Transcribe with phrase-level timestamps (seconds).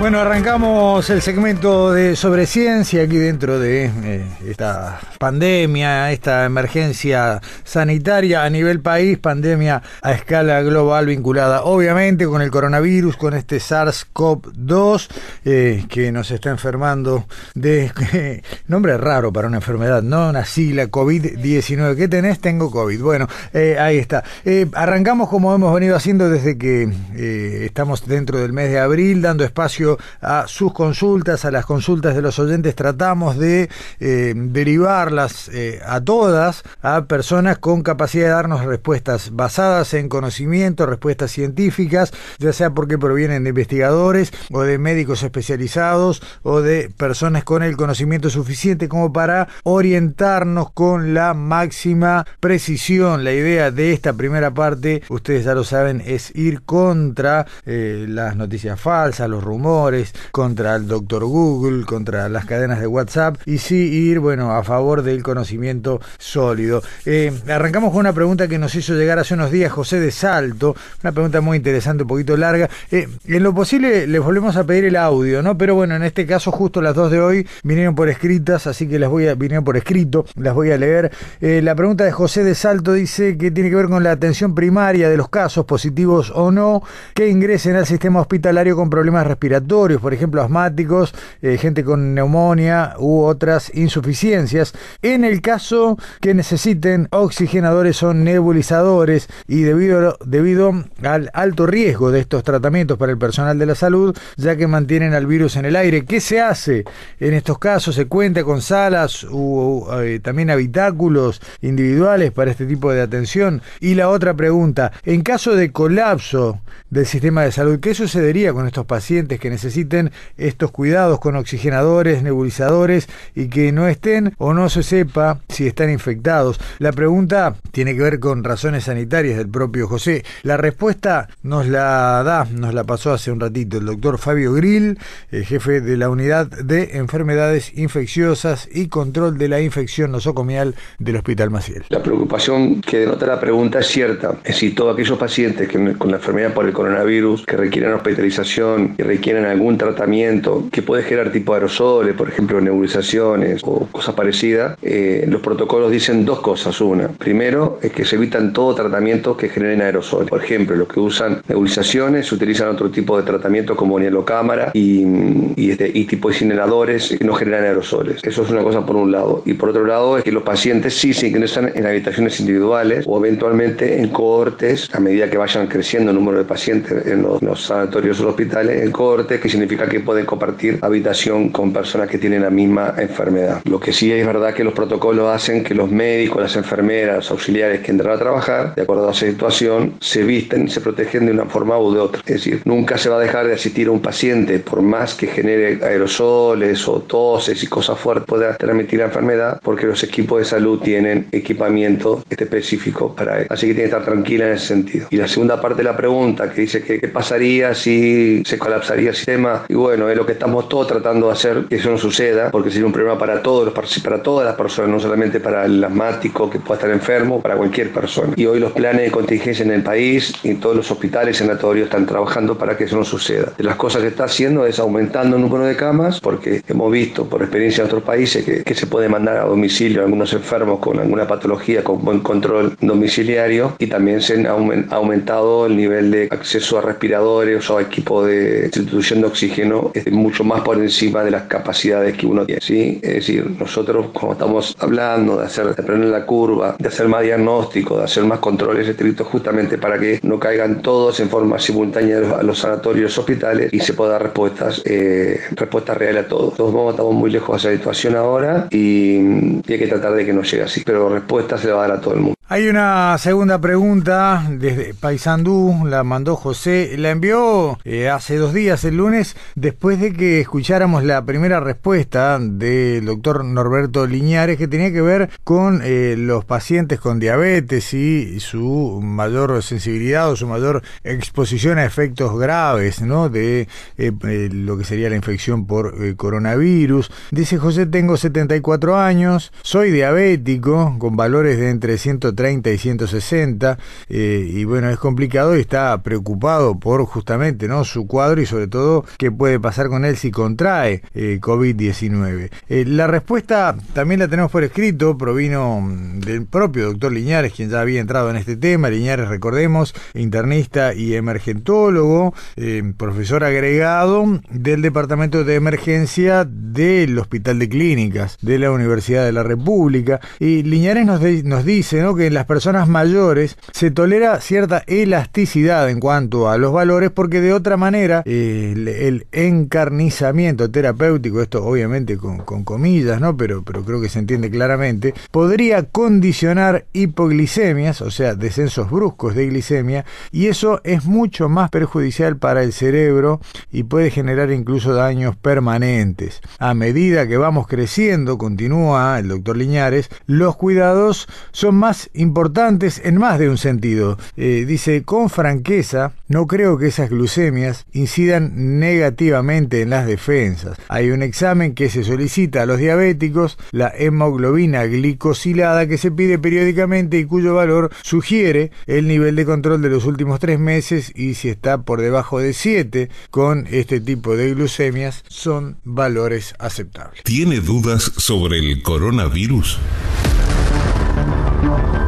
[0.00, 7.40] Bueno, arrancamos el segmento de sobre ciencia aquí dentro de eh, esta pandemia, esta emergencia
[7.64, 13.58] sanitaria a nivel país, pandemia a escala global vinculada obviamente con el coronavirus, con este
[13.58, 15.08] SARS-CoV-2
[15.44, 17.92] eh, que nos está enfermando de
[18.66, 20.30] nombre raro para una enfermedad, ¿no?
[20.30, 21.96] Una sigla COVID-19.
[21.96, 22.40] ¿Qué tenés?
[22.40, 23.00] Tengo COVID.
[23.00, 24.24] Bueno, eh, ahí está.
[24.72, 26.88] arrancamos como hemos venido haciendo desde que
[27.66, 32.22] estamos dentro del mes de abril, dando espacio a sus consultas, a las consultas de
[32.22, 33.68] los oyentes, tratamos de
[34.00, 34.32] eh,
[35.52, 42.12] eh, a todas a personas con capacidad de darnos respuestas basadas en conocimiento, respuestas científicas,
[42.38, 47.76] ya sea porque provienen de investigadores o de médicos especializados o de personas con el
[47.76, 53.24] conocimiento suficiente como para orientarnos con la máxima precisión.
[53.24, 58.36] La idea de esta primera parte, ustedes ya lo saben, es ir contra eh, las
[58.36, 63.76] noticias falsas, los rumores, contra el doctor Google, contra las cadenas de WhatsApp y sí
[63.76, 66.82] ir, bueno, a favor del conocimiento sólido.
[67.04, 70.74] Eh, arrancamos con una pregunta que nos hizo llegar hace unos días José de Salto,
[71.02, 72.68] una pregunta muy interesante, un poquito larga.
[72.90, 75.56] Eh, en lo posible les volvemos a pedir el audio, ¿no?
[75.56, 78.98] Pero bueno, en este caso justo las dos de hoy vinieron por escritas, así que
[78.98, 81.10] las voy a, vinieron por escrito, las voy a leer.
[81.40, 84.54] Eh, la pregunta de José de Salto dice que tiene que ver con la atención
[84.54, 86.82] primaria de los casos positivos o no
[87.14, 93.22] que ingresen al sistema hospitalario con problemas respiratorios por ejemplo asmáticos, gente con neumonía u
[93.22, 94.74] otras insuficiencias.
[95.02, 102.20] En el caso que necesiten oxigenadores o nebulizadores y debido, debido al alto riesgo de
[102.20, 105.76] estos tratamientos para el personal de la salud, ya que mantienen al virus en el
[105.76, 106.84] aire, ¿qué se hace
[107.20, 107.94] en estos casos?
[107.94, 113.62] ¿Se cuenta con salas u eh, también habitáculos individuales para este tipo de atención?
[113.80, 116.60] Y la otra pregunta, en caso de colapso
[116.90, 122.22] del sistema de salud, ¿qué sucedería con estos pacientes que necesiten estos cuidados con oxigenadores,
[122.22, 126.60] nebulizadores y que no estén o no se sepa si están infectados.
[126.78, 130.24] La pregunta tiene que ver con razones sanitarias del propio José.
[130.42, 134.98] La respuesta nos la da, nos la pasó hace un ratito el doctor Fabio Grill,
[135.30, 141.16] el jefe de la unidad de enfermedades infecciosas y control de la infección nosocomial del
[141.16, 141.84] Hospital Maciel.
[141.88, 144.32] La preocupación que denota la pregunta es cierta.
[144.44, 148.94] Es decir, todos aquellos pacientes que con la enfermedad por el coronavirus que requieren hospitalización
[148.98, 154.67] y requieren algún tratamiento que puede generar tipo aerosoles, por ejemplo nebulizaciones o cosas parecidas,
[154.82, 156.80] eh, los protocolos dicen dos cosas.
[156.80, 160.28] Una, primero es que se evitan todo tratamiento que generen aerosoles.
[160.28, 165.90] Por ejemplo, los que usan nebulizaciones utilizan otro tipo de tratamiento como nielocámara y, este,
[165.92, 168.20] y tipo de inhaladores que no generan aerosoles.
[168.22, 169.42] Eso es una cosa por un lado.
[169.44, 173.18] Y por otro lado es que los pacientes sí se ingresan en habitaciones individuales o
[173.18, 177.48] eventualmente en cohortes a medida que vayan creciendo el número de pacientes en los, en
[177.48, 182.18] los sanatorios o hospitales, en cohortes que significa que pueden compartir habitación con personas que
[182.18, 183.60] tienen la misma enfermedad.
[183.64, 187.30] Lo que sí es verdad que los protocolos hacen que los médicos, las enfermeras, los
[187.32, 191.26] auxiliares que entran a trabajar, de acuerdo a esa situación, se visten y se protegen
[191.26, 192.20] de una forma u de otra.
[192.20, 195.26] Es decir, nunca se va a dejar de asistir a un paciente por más que
[195.26, 200.44] genere aerosoles o toses y cosas fuertes pueda transmitir la enfermedad porque los equipos de
[200.44, 203.46] salud tienen equipamiento específico para él.
[203.50, 205.06] Así que tiene que estar tranquila en ese sentido.
[205.10, 209.12] Y la segunda parte de la pregunta que dice que qué pasaría si se colapsaría
[209.68, 212.70] y bueno, es lo que estamos todos tratando de hacer que eso no suceda, porque
[212.70, 216.60] sería un problema para todos para todas las personas, no solamente para el asmático que
[216.60, 218.34] pueda estar enfermo, para cualquier persona.
[218.36, 221.86] Y hoy los planes de contingencia en el país y todos los hospitales y sanatorios
[221.86, 223.52] están trabajando para que eso no suceda.
[223.56, 227.24] De las cosas que está haciendo es aumentando el número de camas, porque hemos visto
[227.28, 230.78] por experiencia en otros países que, que se puede mandar a domicilio a algunos enfermos
[230.78, 234.52] con alguna patología con buen control domiciliario y también se ha
[234.90, 239.90] aumentado el nivel de acceso a respiradores o a equipos de instituciones provisión de oxígeno
[239.94, 242.60] es mucho más por encima de las capacidades que uno tiene.
[242.60, 242.98] ¿sí?
[243.02, 247.22] Es decir, nosotros como estamos hablando de hacer de aprender la curva, de hacer más
[247.22, 252.18] diagnóstico, de hacer más controles estrictos justamente para que no caigan todos en forma simultánea
[252.38, 256.54] a los sanatorios hospitales y se pueda dar respuestas, eh, respuestas reales a todos.
[256.54, 259.16] Todos modos estamos muy lejos de esa situación ahora y,
[259.68, 262.00] hay que tratar de que no llegue así, pero respuestas se va a dar a
[262.00, 262.37] todo el mundo.
[262.50, 268.84] Hay una segunda pregunta desde Paysandú, la mandó José, la envió eh, hace dos días,
[268.84, 274.90] el lunes, después de que escucháramos la primera respuesta del doctor Norberto Liñares, que tenía
[274.90, 280.82] que ver con eh, los pacientes con diabetes y su mayor sensibilidad o su mayor
[281.04, 283.28] exposición a efectos graves ¿no?
[283.28, 283.68] de
[283.98, 287.10] eh, lo que sería la infección por coronavirus.
[287.30, 293.78] Dice José, tengo 74 años, soy diabético, con valores de entre 130 30 y 160
[294.08, 298.68] eh, y bueno, es complicado y está preocupado por justamente no su cuadro y sobre
[298.68, 302.50] todo qué puede pasar con él si contrae eh, COVID-19.
[302.68, 307.70] Eh, la respuesta también la tenemos por escrito, provino mm, del propio doctor Liñares, quien
[307.70, 308.88] ya había entrado en este tema.
[308.88, 312.34] Liñares, recordemos, internista y emergentólogo,
[312.96, 319.42] profesor agregado del Departamento de Emergencia del Hospital de Clínicas de la Universidad de la
[319.42, 320.20] República.
[320.38, 322.14] Y Liñares nos, nos dice ¿no?
[322.14, 327.40] que en las personas mayores se tolera cierta elasticidad en cuanto a los valores porque
[327.40, 333.36] de otra manera el, encarnizamiento terapéutico, esto obviamente con, comillas, ¿no?
[333.36, 339.46] Pero, pero creo que se entiende claramente, podría condicionar hipoglicemias, o sea, descensos bruscos de
[339.46, 343.40] glicemia, y eso es mucho más perjudicial para el cerebro
[343.72, 346.40] y puede generar incluso daños permanentes.
[346.58, 353.16] A medida que vamos creciendo, continúa el doctor Liñares, los cuidados son más importantes en
[353.16, 354.18] más de un sentido.
[354.36, 360.78] Eh, dice, con franqueza, no creo que esas glucemias incidan negativamente en las defensas.
[360.88, 366.38] Hay un examen que se solicita a los diabéticos, la hemoglobina glicosilada, que se pide
[366.38, 371.34] periódicamente y cuyo valor sugiere el nivel de control de los últimos tres meses y
[371.34, 377.22] si está por debajo de 7 con este tipo de glucemias son valores aceptables.
[377.24, 379.78] ¿Tiene dudas sobre el coronavirus?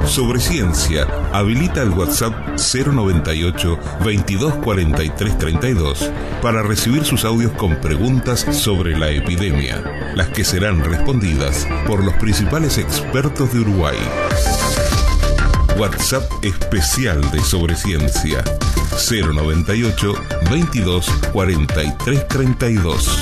[0.06, 6.10] Sobre ciencia, habilita el WhatsApp 098 2243 32
[6.42, 9.82] para recibir sus audios con preguntas sobre la epidemia,
[10.16, 13.98] las que serán respondidas por los principales expertos de Uruguay.
[15.78, 18.42] WhatsApp especial de Sobre Ciencia
[19.08, 20.14] 098
[20.50, 23.20] 22 43 32.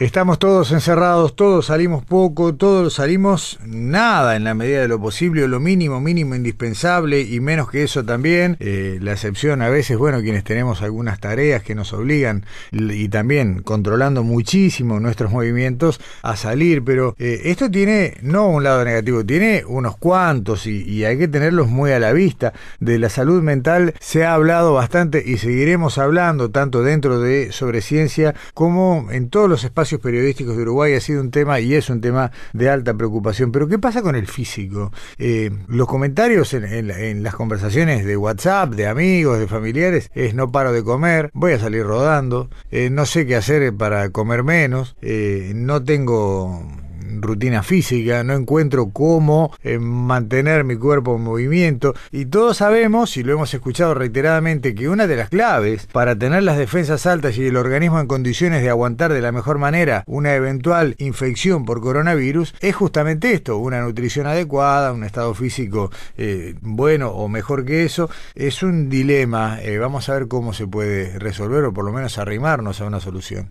[0.00, 5.46] Estamos todos encerrados, todos salimos poco, todos salimos nada en la medida de lo posible,
[5.46, 8.56] lo mínimo, mínimo indispensable y menos que eso también.
[8.60, 13.60] Eh, la excepción a veces, bueno, quienes tenemos algunas tareas que nos obligan y también
[13.60, 19.64] controlando muchísimo nuestros movimientos a salir, pero eh, esto tiene no un lado negativo, tiene
[19.68, 22.54] unos cuantos y hay que tenerlos muy a la vista.
[22.78, 27.82] De la salud mental se ha hablado bastante y seguiremos hablando tanto dentro de sobre
[27.82, 31.90] ciencia como en todos los espacios periodísticos de Uruguay ha sido un tema y es
[31.90, 33.52] un tema de alta preocupación.
[33.52, 34.92] Pero ¿qué pasa con el físico?
[35.18, 40.72] Eh, los comentarios en, las conversaciones de WhatsApp, de amigos, de familiares, es no paro
[40.72, 45.52] de comer, voy a salir rodando, eh, no sé qué hacer para comer menos, eh,
[45.54, 46.64] no tengo
[47.20, 51.94] rutina física, no encuentro cómo eh, mantener mi cuerpo en movimiento.
[52.10, 56.42] Y todos sabemos, y lo hemos escuchado reiteradamente, que una de las claves para tener
[56.42, 60.34] las defensas altas y el organismo en condiciones de aguantar de la mejor manera una
[60.34, 67.10] eventual infección por coronavirus es justamente esto, una nutrición adecuada, un estado físico eh, bueno
[67.10, 68.10] o mejor que eso.
[68.34, 72.18] Es un dilema, eh, vamos a ver cómo se puede resolver o por lo menos
[72.18, 73.50] arrimarnos a una solución.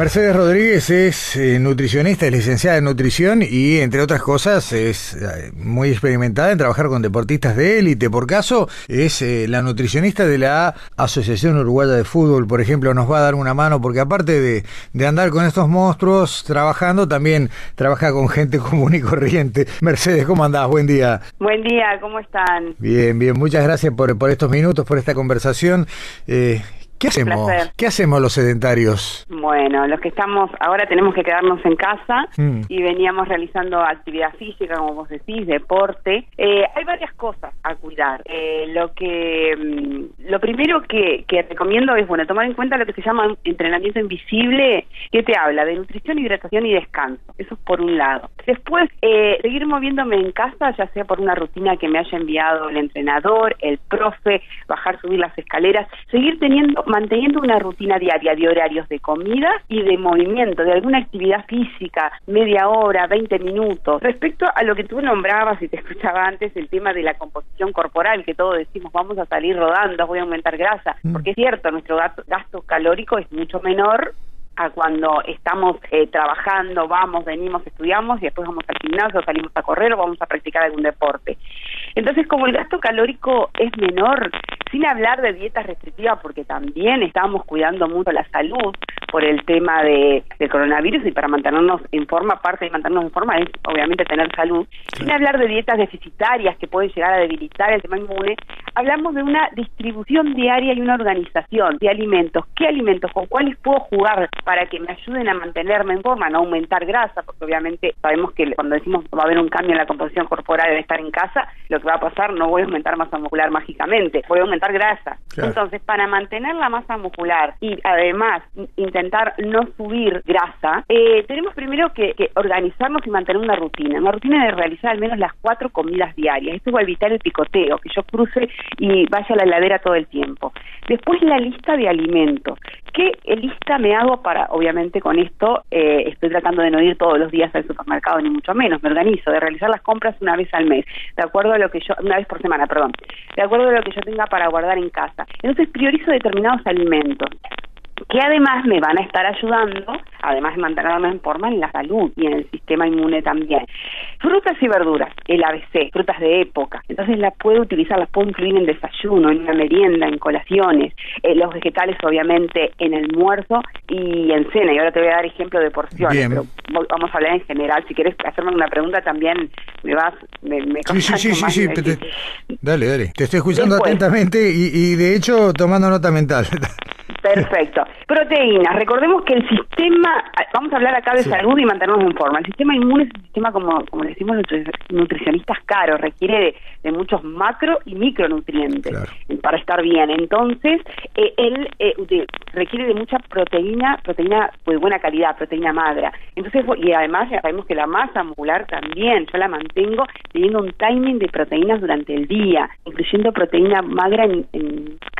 [0.00, 5.52] Mercedes Rodríguez es eh, nutricionista, es licenciada en nutrición y, entre otras cosas, es eh,
[5.54, 8.08] muy experimentada en trabajar con deportistas de élite.
[8.08, 13.10] Por caso, es eh, la nutricionista de la Asociación Uruguaya de Fútbol, por ejemplo, nos
[13.12, 14.64] va a dar una mano porque aparte de,
[14.94, 19.66] de andar con estos monstruos trabajando, también trabaja con gente común y corriente.
[19.82, 20.66] Mercedes, ¿cómo andás?
[20.66, 21.20] Buen día.
[21.38, 22.74] Buen día, ¿cómo están?
[22.78, 23.38] Bien, bien.
[23.38, 25.86] Muchas gracias por, por estos minutos, por esta conversación.
[27.00, 27.50] ¿Qué hacemos?
[27.78, 29.26] ¿Qué hacemos los sedentarios?
[29.30, 32.64] Bueno, los que estamos, ahora tenemos que quedarnos en casa mm.
[32.68, 36.26] y veníamos realizando actividad física, como vos decís, deporte.
[36.36, 38.20] Eh, hay varias cosas a cuidar.
[38.26, 42.84] Eh, lo que, mm, lo primero que, que recomiendo es, bueno, tomar en cuenta lo
[42.84, 47.22] que se llama entrenamiento invisible, que te habla de nutrición, hidratación y descanso.
[47.38, 48.28] Eso es por un lado.
[48.46, 52.68] Después, eh, seguir moviéndome en casa, ya sea por una rutina que me haya enviado
[52.68, 58.48] el entrenador, el profe, bajar, subir las escaleras, seguir teniendo manteniendo una rutina diaria de
[58.48, 64.02] horarios de comida y de movimiento, de alguna actividad física, media hora, 20 minutos.
[64.02, 67.72] Respecto a lo que tú nombrabas y te escuchaba antes, el tema de la composición
[67.72, 71.12] corporal, que todos decimos vamos a salir rodando, voy a aumentar grasa, mm.
[71.12, 74.14] porque es cierto, nuestro gasto calórico es mucho menor
[74.56, 79.62] a cuando estamos eh, trabajando, vamos, venimos, estudiamos y después vamos al gimnasio, salimos a
[79.62, 81.38] correr o vamos a practicar algún deporte.
[81.94, 84.30] Entonces, como el gasto calórico es menor,
[84.70, 88.74] sin hablar de dietas restrictivas, porque también estamos cuidando mucho la salud
[89.10, 93.10] por el tema de, del coronavirus y para mantenernos en forma, parte de mantenernos en
[93.10, 97.72] forma es obviamente tener salud, sin hablar de dietas deficitarias que pueden llegar a debilitar
[97.72, 98.36] el tema inmune,
[98.74, 102.44] hablamos de una distribución diaria y una organización de alimentos.
[102.54, 103.10] ¿Qué alimentos?
[103.12, 107.22] ¿Con cuáles puedo jugar para que me ayuden a mantenerme en forma, no aumentar grasa?
[107.22, 110.70] Porque obviamente sabemos que cuando decimos va a haber un cambio en la composición corporal
[110.70, 113.50] de estar en casa, lo que va a pasar no voy a aumentar masa muscular
[113.50, 115.18] mágicamente, voy a aumentar grasa.
[115.36, 118.42] Entonces, para mantener la masa muscular y además
[118.76, 124.44] intentar no subir grasa, eh, tenemos primero que, organizarnos y mantener una rutina, una rutina
[124.44, 126.56] de realizar al menos las cuatro comidas diarias.
[126.56, 128.48] Esto va a evitar el picoteo, que yo cruce
[128.78, 130.52] y vaya a la heladera todo el tiempo.
[130.88, 132.58] Después la lista de alimentos.
[132.92, 137.18] ¿Qué lista me hago para, obviamente con esto, eh, estoy tratando de no ir todos
[137.18, 140.52] los días al supermercado, ni mucho menos, me organizo, de realizar las compras una vez
[140.52, 140.84] al mes,
[141.16, 142.92] de acuerdo a lo que yo, una vez por semana, perdón,
[143.36, 145.26] de acuerdo a lo que yo tenga para guardar en casa.
[145.42, 147.28] Entonces priorizo determinados alimentos
[148.08, 149.92] que además me van a estar ayudando,
[150.22, 153.66] además de mantenerme en forma en la salud y en el sistema inmune también.
[154.18, 156.82] Frutas y verduras, el ABC, frutas de época.
[156.88, 160.94] Entonces las puedo utilizar, las puedo incluir en desayuno, en una merienda, en colaciones.
[161.22, 164.72] Eh, los vegetales, obviamente, en el almuerzo y en cena.
[164.72, 166.46] Y ahora te voy a dar ejemplo de porciones, pero
[166.88, 167.84] vamos a hablar en general.
[167.88, 169.50] Si quieres hacerme una pregunta también,
[169.82, 171.68] me vas, me, me Sí, sí, sí, sí,
[172.60, 173.12] dale, dale.
[173.16, 176.46] Te estoy escuchando atentamente y, y de hecho tomando nota mental.
[177.22, 177.84] Perfecto.
[178.06, 178.74] Proteínas.
[178.74, 182.38] Recordemos que el sistema, vamos a hablar acá de salud y mantenernos en forma.
[182.38, 184.36] El sistema inmune es un sistema, como, como decimos
[184.88, 188.92] nutricionistas, caro, requiere de, muchos macro y micronutrientes
[189.42, 190.10] para estar bien.
[190.10, 190.80] Entonces,
[191.14, 191.94] eh, él eh,
[192.52, 196.12] requiere de mucha proteína, proteína de buena calidad, proteína magra.
[196.34, 200.72] Entonces, y además ya sabemos que la masa muscular también, yo la mantengo teniendo un
[200.72, 204.69] timing de proteínas durante el día, incluyendo proteína magra en, en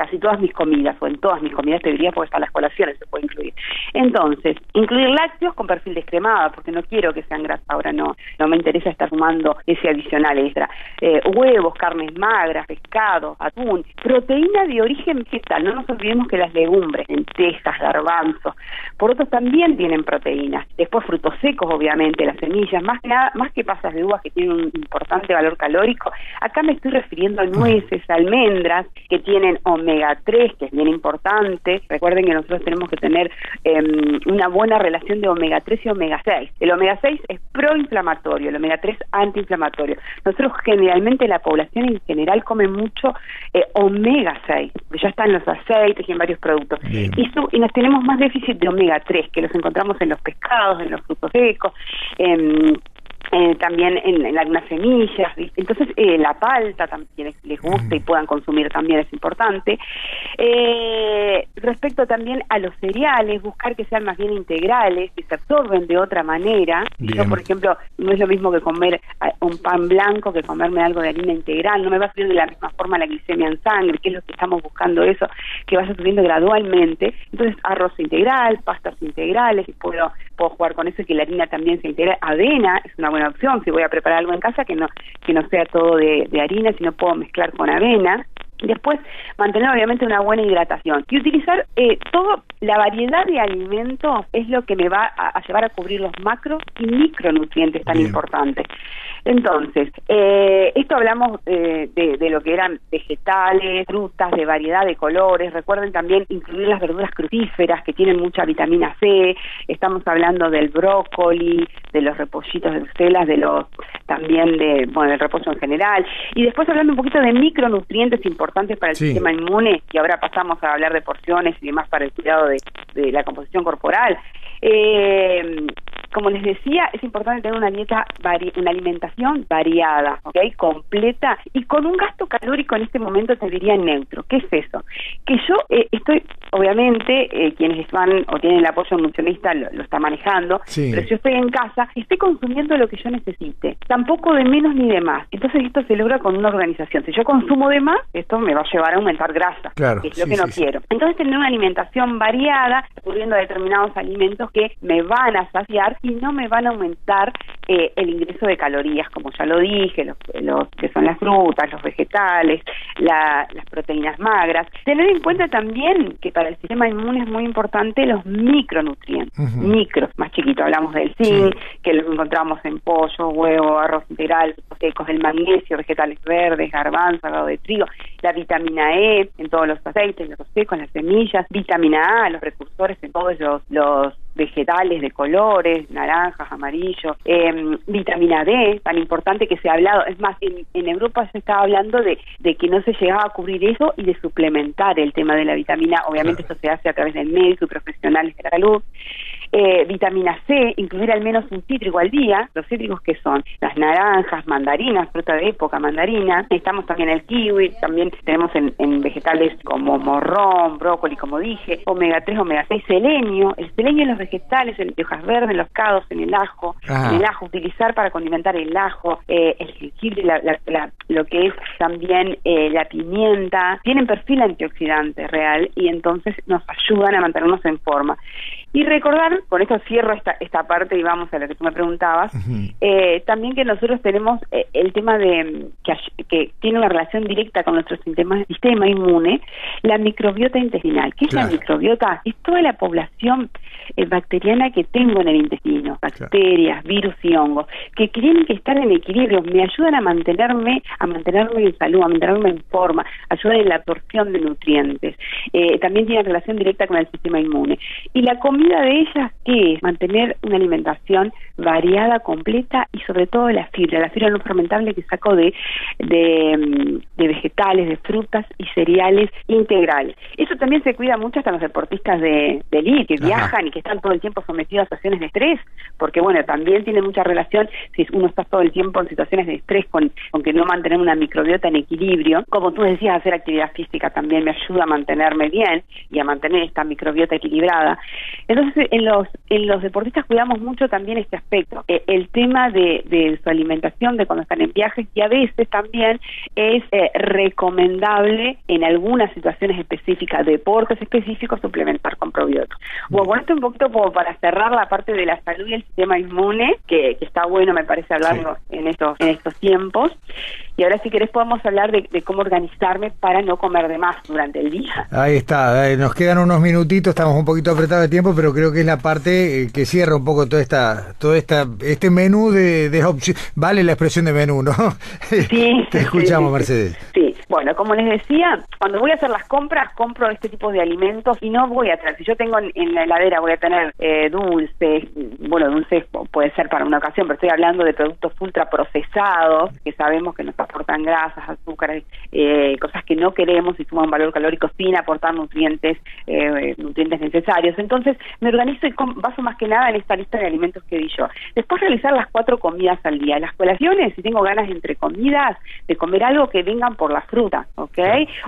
[0.01, 3.05] casi todas mis comidas o en todas mis comidas debería porque están las colaciones, se
[3.05, 3.53] puede incluir.
[3.93, 8.49] Entonces, incluir lácteos con perfil descremado, porque no quiero que sean grasa, ahora no, no
[8.49, 10.71] me interesa estar sumando ese adicional extra.
[11.03, 16.55] Eh, huevos, carnes magras, pescado, atún, proteína de origen vegetal, no nos olvidemos que las
[16.55, 18.55] legumbres, lentejas, garbanzos,
[18.97, 20.67] por otro también tienen proteínas.
[20.79, 24.31] Después frutos secos, obviamente, las semillas, más que nada, más que pasas de uvas que
[24.31, 29.90] tienen un importante valor calórico, acá me estoy refiriendo a nueces, almendras, que tienen omega
[30.25, 33.31] 3, que es bien importante, Recuerden que nosotros tenemos que tener
[33.65, 36.51] em, una buena relación de omega 3 y omega 6.
[36.61, 39.97] El omega 6 es proinflamatorio, el omega 3 antiinflamatorio.
[40.25, 43.15] Nosotros generalmente la población en general come mucho
[43.53, 46.79] eh, omega 6, ya está en los aceites y en varios productos.
[46.91, 50.81] Y, y, nos tenemos más déficit de omega 3, que los encontramos en los pescados,
[50.81, 51.73] en los frutos secos,
[52.19, 52.79] en
[53.33, 58.05] eh, también en, algunas semillas, entonces eh, la palta también les guste y mm.
[58.05, 59.79] puedan consumir también es importante.
[60.37, 65.87] Eh, respecto también a los cereales, buscar que sean más bien integrales, que se absorben
[65.87, 66.85] de otra manera.
[66.99, 69.01] Yo, por ejemplo, no es lo mismo que comer
[69.41, 72.35] un pan blanco que comerme algo de harina integral, no me va a subir de
[72.35, 75.29] la misma forma la glicemia en sangre, que es lo que estamos buscando eso,
[75.67, 77.15] que vaya subiendo gradualmente.
[77.31, 81.47] Entonces, arroz integral, pastas integrales, y puedo, puedo jugar con eso y que la harina
[81.47, 82.19] también se integre.
[82.21, 84.87] Avena es una buena opción si voy a preparar algo en casa que no
[85.25, 88.27] que no sea todo de, de harina sino puedo mezclar con avena
[88.63, 89.01] Después,
[89.39, 94.63] mantener obviamente una buena hidratación y utilizar eh, toda la variedad de alimentos es lo
[94.63, 98.67] que me va a, llevar a cubrir los macro y micronutrientes tan importantes.
[99.25, 105.53] Entonces, eh, esto hablamos eh, de, lo que eran vegetales, frutas de variedad de colores.
[105.53, 109.37] Recuerden también incluir las verduras crucíferas que tienen mucha vitamina C.
[109.69, 113.67] Estamos hablando del brócoli, de los repollitos de Bruselas, de los
[114.07, 116.05] también de, bueno, del reposo en general.
[116.35, 120.63] Y después hablando un poquito de micronutrientes importantes para el sistema inmune, y ahora pasamos
[120.63, 122.59] a hablar de porciones y demás para el cuidado de,
[122.95, 124.19] de la composición corporal.
[124.63, 125.67] Eh,
[126.13, 128.05] como les decía, es importante tener una dieta,
[128.57, 130.37] una alimentación variada, ¿ok?
[130.57, 134.25] Completa y con un gasto calórico en este momento te diría neutro.
[134.29, 134.85] ¿Qué es eso?
[135.27, 139.83] Que yo eh, estoy, obviamente, eh, quienes van o tienen el apoyo nutricionista lo, lo
[139.83, 144.35] está manejando, pero si yo estoy en casa, estoy consumiendo lo que yo necesite, tampoco
[144.35, 145.27] de menos ni de más.
[145.31, 147.05] Entonces esto se logra con una organización.
[147.05, 150.19] Si yo consumo de más, esto me va a llevar a aumentar grasa, que es
[150.19, 150.81] lo que no quiero.
[150.91, 156.15] Entonces tener una alimentación variada, recurriendo a determinados alimentos que me van a saciar y
[156.15, 157.33] no me van a aumentar
[157.73, 161.81] eh, el ingreso de calorías, como ya lo dije, los, que son las frutas, los
[161.83, 162.61] vegetales,
[162.99, 164.67] las proteínas magras.
[164.85, 170.11] Tener en cuenta también que para el sistema inmune es muy importante los micronutrientes, micros,
[170.17, 175.21] más chiquitos, hablamos del zinc, que los encontramos en pollo, huevo, arroz integral, secos, el
[175.21, 177.87] magnesio, vegetales verdes, garbanzo, arroz de trigo,
[178.21, 182.99] la vitamina E en todos los aceites, los secos, las semillas, vitamina A, los precursores
[183.05, 187.17] en todos los, los vegetales de colores, naranjas, amarillos,
[187.61, 191.39] em, vitamina D, tan importante que se ha hablado, es más, en, en Europa se
[191.39, 195.13] estaba hablando de, de, que no se llegaba a cubrir eso y de suplementar el
[195.13, 198.43] tema de la vitamina, obviamente esto se hace a través del médico y profesionales de
[198.43, 198.83] la salud,
[199.53, 203.77] eh, vitamina C, incluir al menos un cítrico al día, los cítricos que son las
[203.77, 209.99] naranjas, mandarinas, fruta de época, mandarina, estamos también el kiwi, también tenemos en, vegetales como
[209.99, 214.95] morrón, brócoli, como dije, omega 3, omega 6, selenio, el selenio en los vegetales, en
[215.03, 218.77] hojas verdes, en los cados, en el ajo, en el ajo, utilizar para condimentar el
[218.77, 220.23] ajo, eh, el jengibre,
[221.09, 227.15] lo que es también eh, la pimienta, tienen perfil antioxidante real y entonces nos ayudan
[227.15, 228.17] a mantenernos en forma.
[228.73, 231.73] Y recordar, con esto cierro esta, esta parte y vamos a lo que tú me
[231.73, 232.33] preguntabas,
[232.81, 237.65] eh, también que nosotros tenemos eh, el tema de que, que, tiene una relación directa
[237.65, 239.41] con nuestro sistema, sistema inmune,
[239.83, 241.13] la microbiota intestinal.
[241.17, 242.23] ¿Qué es la microbiota?
[242.25, 243.51] Es toda la población
[243.97, 248.79] eh, bacteriana que tengo en el intestino, bacterias, virus y hongos, que tienen que estar
[248.79, 253.57] en equilibrio, me ayudan a mantenerme, a mantenerme en salud, a mantenerme en forma, ayudan
[253.57, 255.17] en la absorción de nutrientes.
[255.81, 257.77] también tiene relación directa con el sistema inmune.
[258.15, 259.83] Y la comida de ellas, ¿qué es?
[259.83, 265.03] Mantener una alimentación variada, completa y sobre todo la fibra, la fibra no fermentable que
[265.03, 265.53] saco de,
[265.99, 270.17] de, mm, vegetales, de frutas y cereales integrales.
[270.37, 273.81] Eso también se cuida mucho hasta los deportistas de, de elite, que viajan y que
[273.81, 275.61] están todo el tiempo sometidos a situaciones de estrés,
[275.99, 279.55] porque bueno, también tiene mucha relación si uno está todo el tiempo en situaciones de
[279.55, 282.45] estrés con, con que no mantener una microbiota en equilibrio.
[282.49, 286.63] Como tú decías, hacer actividad física también me ayuda a mantenerme bien y a mantener
[286.63, 287.99] esta microbiota equilibrada.
[288.51, 293.39] Entonces, en los, en los deportistas cuidamos mucho también este aspecto, eh, el tema de,
[293.41, 296.19] su alimentación, de cuando están en viajes, y a veces también
[296.57, 302.77] es eh, recomendable en algunas situaciones específicas, deportes específicos, suplementar con probióticos.
[303.09, 305.85] Bueno, con esto un poquito como para cerrar la parte de la salud y el
[305.85, 310.11] sistema inmune, que, está bueno, me parece, hablarlo en, estos, en estos tiempos.
[310.81, 314.61] Y ahora, si querés, podemos hablar de, cómo organizarme para no comer de más durante
[314.61, 315.07] el día.
[315.11, 318.81] Ahí está, nos quedan unos minutitos, estamos un poquito apretados de tiempo, pero creo que
[318.81, 322.89] es la parte eh, que cierra un poco toda esta, toda esta, este menú de,
[322.89, 323.53] de opciones.
[323.55, 324.73] Vale la expresión de menú, ¿no?
[325.29, 325.87] Sí.
[325.91, 326.97] Te escuchamos, Mercedes.
[327.13, 330.81] Sí, bueno, como les decía, cuando voy a hacer las compras, compro este tipo de
[330.81, 332.17] alimentos y no voy a traer.
[332.17, 335.09] Si yo tengo en, la heladera, voy a tener eh, dulces,
[335.41, 339.91] bueno, dulces puede ser para una ocasión, pero estoy hablando de productos ultra procesados que
[339.95, 344.71] sabemos que nos aportan grasas, azúcares, eh, cosas que no queremos y suman valor calórico
[344.77, 347.77] sin aportar nutrientes, eh, nutrientes necesarios.
[347.81, 351.09] Entonces, me organizo y baso más que nada en esta lista de alimentos que di
[351.19, 351.27] yo.
[351.57, 353.41] Después realizar las cuatro comidas al día.
[353.41, 355.57] Las colaciones, si tengo ganas entre comidas,
[355.89, 357.40] de comer algo que vengan por la fruta,
[357.77, 357.99] ¿ok?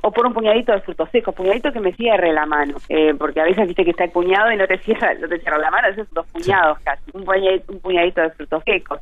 [0.03, 3.41] O por un puñadito de frutos secos, puñadito que me cierre la mano, eh, porque
[3.41, 5.71] a veces viste que está el puñado y no te cierra, no te cierra la
[5.71, 9.01] mano, esos dos puñados casi, un puñadito, un puñadito de frutos secos.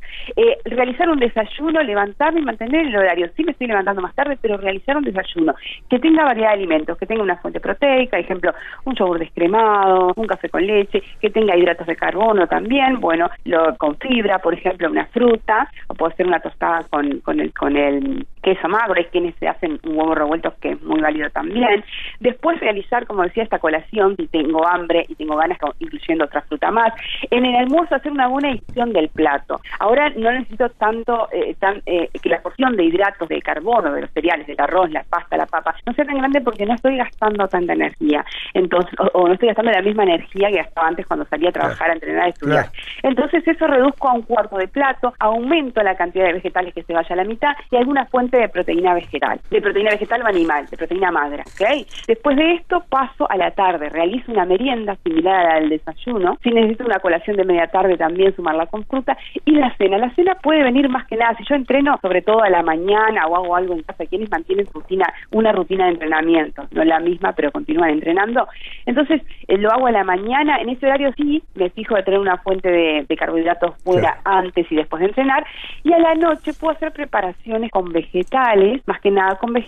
[0.64, 3.30] realizar un desayuno, levantarme y mantener el horario.
[3.36, 5.54] Sí me estoy levantando más tarde, pero realizar un desayuno
[5.88, 8.52] que tenga variedad de alimentos, que tenga una fuente proteica, ejemplo,
[8.84, 13.76] un yogur descremado, un café con leche, que tenga hidratos de carbono también, bueno, lo,
[13.76, 17.76] con fibra, por ejemplo, una fruta, o puede ser una tostada con, con el con
[17.76, 21.84] el queso magro, hay quienes se hacen huevo revuelto que es muy válido también.
[22.20, 26.70] Después realizar, como decía, esta colación si tengo hambre y tengo ganas, incluyendo otra fruta
[26.70, 26.92] más.
[27.30, 29.60] En el almuerzo hacer una buena edición del plato.
[29.78, 34.02] Ahora no necesito tanto eh, tan, eh, que la porción de hidratos de carbono, de
[34.02, 36.96] los cereales, del arroz, la pasta, la papa, no sea tan grande porque no estoy
[36.96, 38.24] gastando tanta energía.
[38.54, 41.90] Entonces, o, no estoy gastando la misma energía que gastaba antes cuando salía a trabajar,
[41.90, 42.70] a entrenar, a estudiar.
[43.02, 46.92] Entonces eso reduzco a un cuarto de plato, aumento la cantidad de vegetales que se
[46.92, 50.66] vaya a la mitad y alguna fuente de proteína vegetal, de proteína vegetal o animal,
[50.66, 51.44] de proteína madre.
[51.54, 51.86] ¿okay?
[52.06, 56.84] Después de esto paso a la tarde, realizo una merienda similar al desayuno, si necesito
[56.84, 59.98] una colación de media tarde también sumarla con fruta y la cena.
[59.98, 63.26] La cena puede venir más que nada, si yo entreno sobre todo a la mañana
[63.26, 67.32] o hago algo en casa, quienes mantienen rutina, una rutina de entrenamiento, no la misma,
[67.32, 68.48] pero continúan entrenando.
[68.86, 72.18] Entonces eh, lo hago a la mañana, en ese horario sí me fijo de tener
[72.18, 75.44] una fuente de, carbohidratos fuera antes y después de entrenar
[75.84, 79.59] y a la noche puedo hacer preparaciones con vegetales, más que nada con vegetales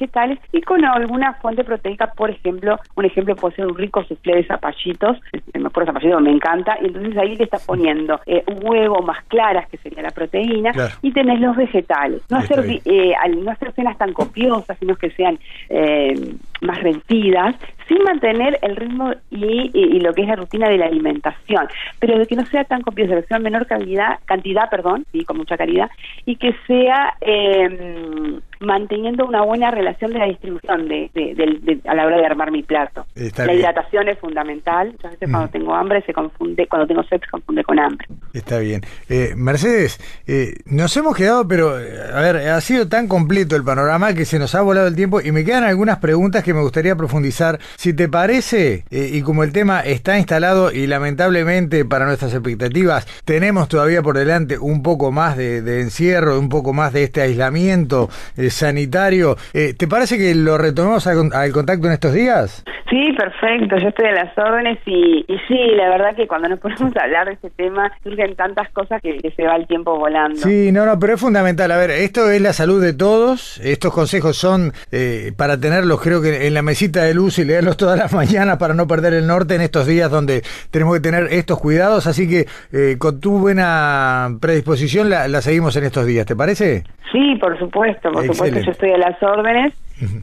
[0.53, 4.45] y con alguna fuente proteica, por ejemplo, un ejemplo puede ser un rico suflé de
[4.45, 5.19] zapallitos,
[5.55, 9.25] me acuerdo zapallito me encanta, y entonces ahí le estás poniendo eh, un huevo más
[9.25, 12.23] claras, que sería la proteína, y tenés los vegetales.
[12.31, 16.15] No hacer, eh, no hacer cenas tan copiosas, sino que sean eh,
[16.63, 17.57] más vencidas,
[17.89, 22.27] sin mantener el ritmo y, lo que es la rutina de la alimentación, pero de
[22.27, 25.91] que no sea tan copiosa, que sea menor calidad, cantidad, perdón, y con mucha calidad,
[26.25, 32.17] y que sea eh, manteniendo una buena relación de la distribución de, a la hora
[32.17, 33.05] de armar mi plato.
[33.15, 34.93] la hidratación es fundamental.
[34.93, 35.53] Muchas veces cuando mm.
[35.53, 38.07] tengo hambre se confunde, cuando tengo sed se confunde con hambre.
[38.33, 38.81] Está bien.
[39.09, 44.15] Eh, Mercedes, eh, nos hemos quedado, pero a ver, ha sido tan completo el panorama
[44.15, 46.97] que se nos ha volado el tiempo y me quedan algunas preguntas que me gustaría
[46.97, 47.59] profundizar.
[47.77, 53.07] Si te parece, eh, y como el tema está instalado y lamentablemente para nuestras expectativas
[53.25, 57.23] tenemos todavía por delante un poco más de, de encierro, un poco más de este
[57.23, 58.09] aislamiento
[58.51, 59.37] sanitario.
[59.55, 62.65] Eh, ¿Te parece que lo retomemos al, contacto en estos días?
[62.89, 66.95] Sí, perfecto, yo estoy a las órdenes y, sí, la verdad que cuando nos ponemos
[66.97, 70.37] a hablar de este tema surgen tantas cosas que, se va el tiempo volando.
[70.37, 71.71] Sí, no, no, pero es fundamental.
[71.71, 76.21] A ver, esto es la salud de todos, estos consejos son eh, para tenerlos creo
[76.21, 79.27] que en la mesita de luz y leerlos todas las mañanas para no perder el
[79.27, 83.39] norte en estos días donde tenemos que tener estos cuidados, así que eh, con tu
[83.39, 86.85] buena predisposición la, la seguimos en estos días, ¿te parece?
[87.13, 89.75] Sí, por supuesto, por supuesto, yo estoy a las órdenes.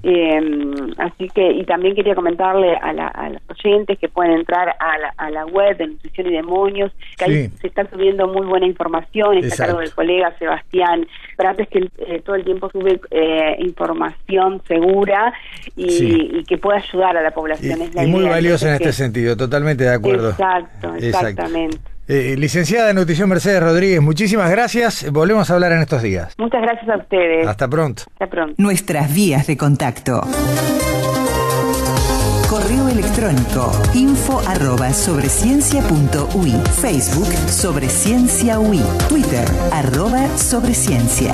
[0.03, 0.41] Eh,
[0.97, 5.29] así que, y también quería comentarle a, los oyentes que pueden entrar a la, a
[5.29, 9.63] la web de Nutrición y Demonios, que ahí se está subiendo muy buena información, está
[9.63, 11.07] a cargo del colega Sebastián
[11.47, 15.33] antes que eh, todo el tiempo sube eh, información segura
[15.75, 16.08] y,
[16.47, 17.79] que pueda ayudar a la población.
[17.95, 20.31] Y, muy valiosa en este sentido, totalmente de acuerdo.
[20.31, 21.77] Exacto, exactamente.
[22.07, 25.11] Eh, licenciada en nutrición Mercedes Rodríguez, muchísimas gracias.
[25.11, 26.33] Volvemos a hablar en estos días.
[26.39, 27.47] Muchas gracias a ustedes.
[27.47, 28.03] Hasta pronto.
[28.13, 28.55] Hasta pronto.
[28.57, 30.23] Nuestras vías de contacto.
[32.49, 38.57] Correo electrónico info arroba sobre Facebook sobre ciencia
[39.07, 41.31] Twitter arroba sobre ciencia.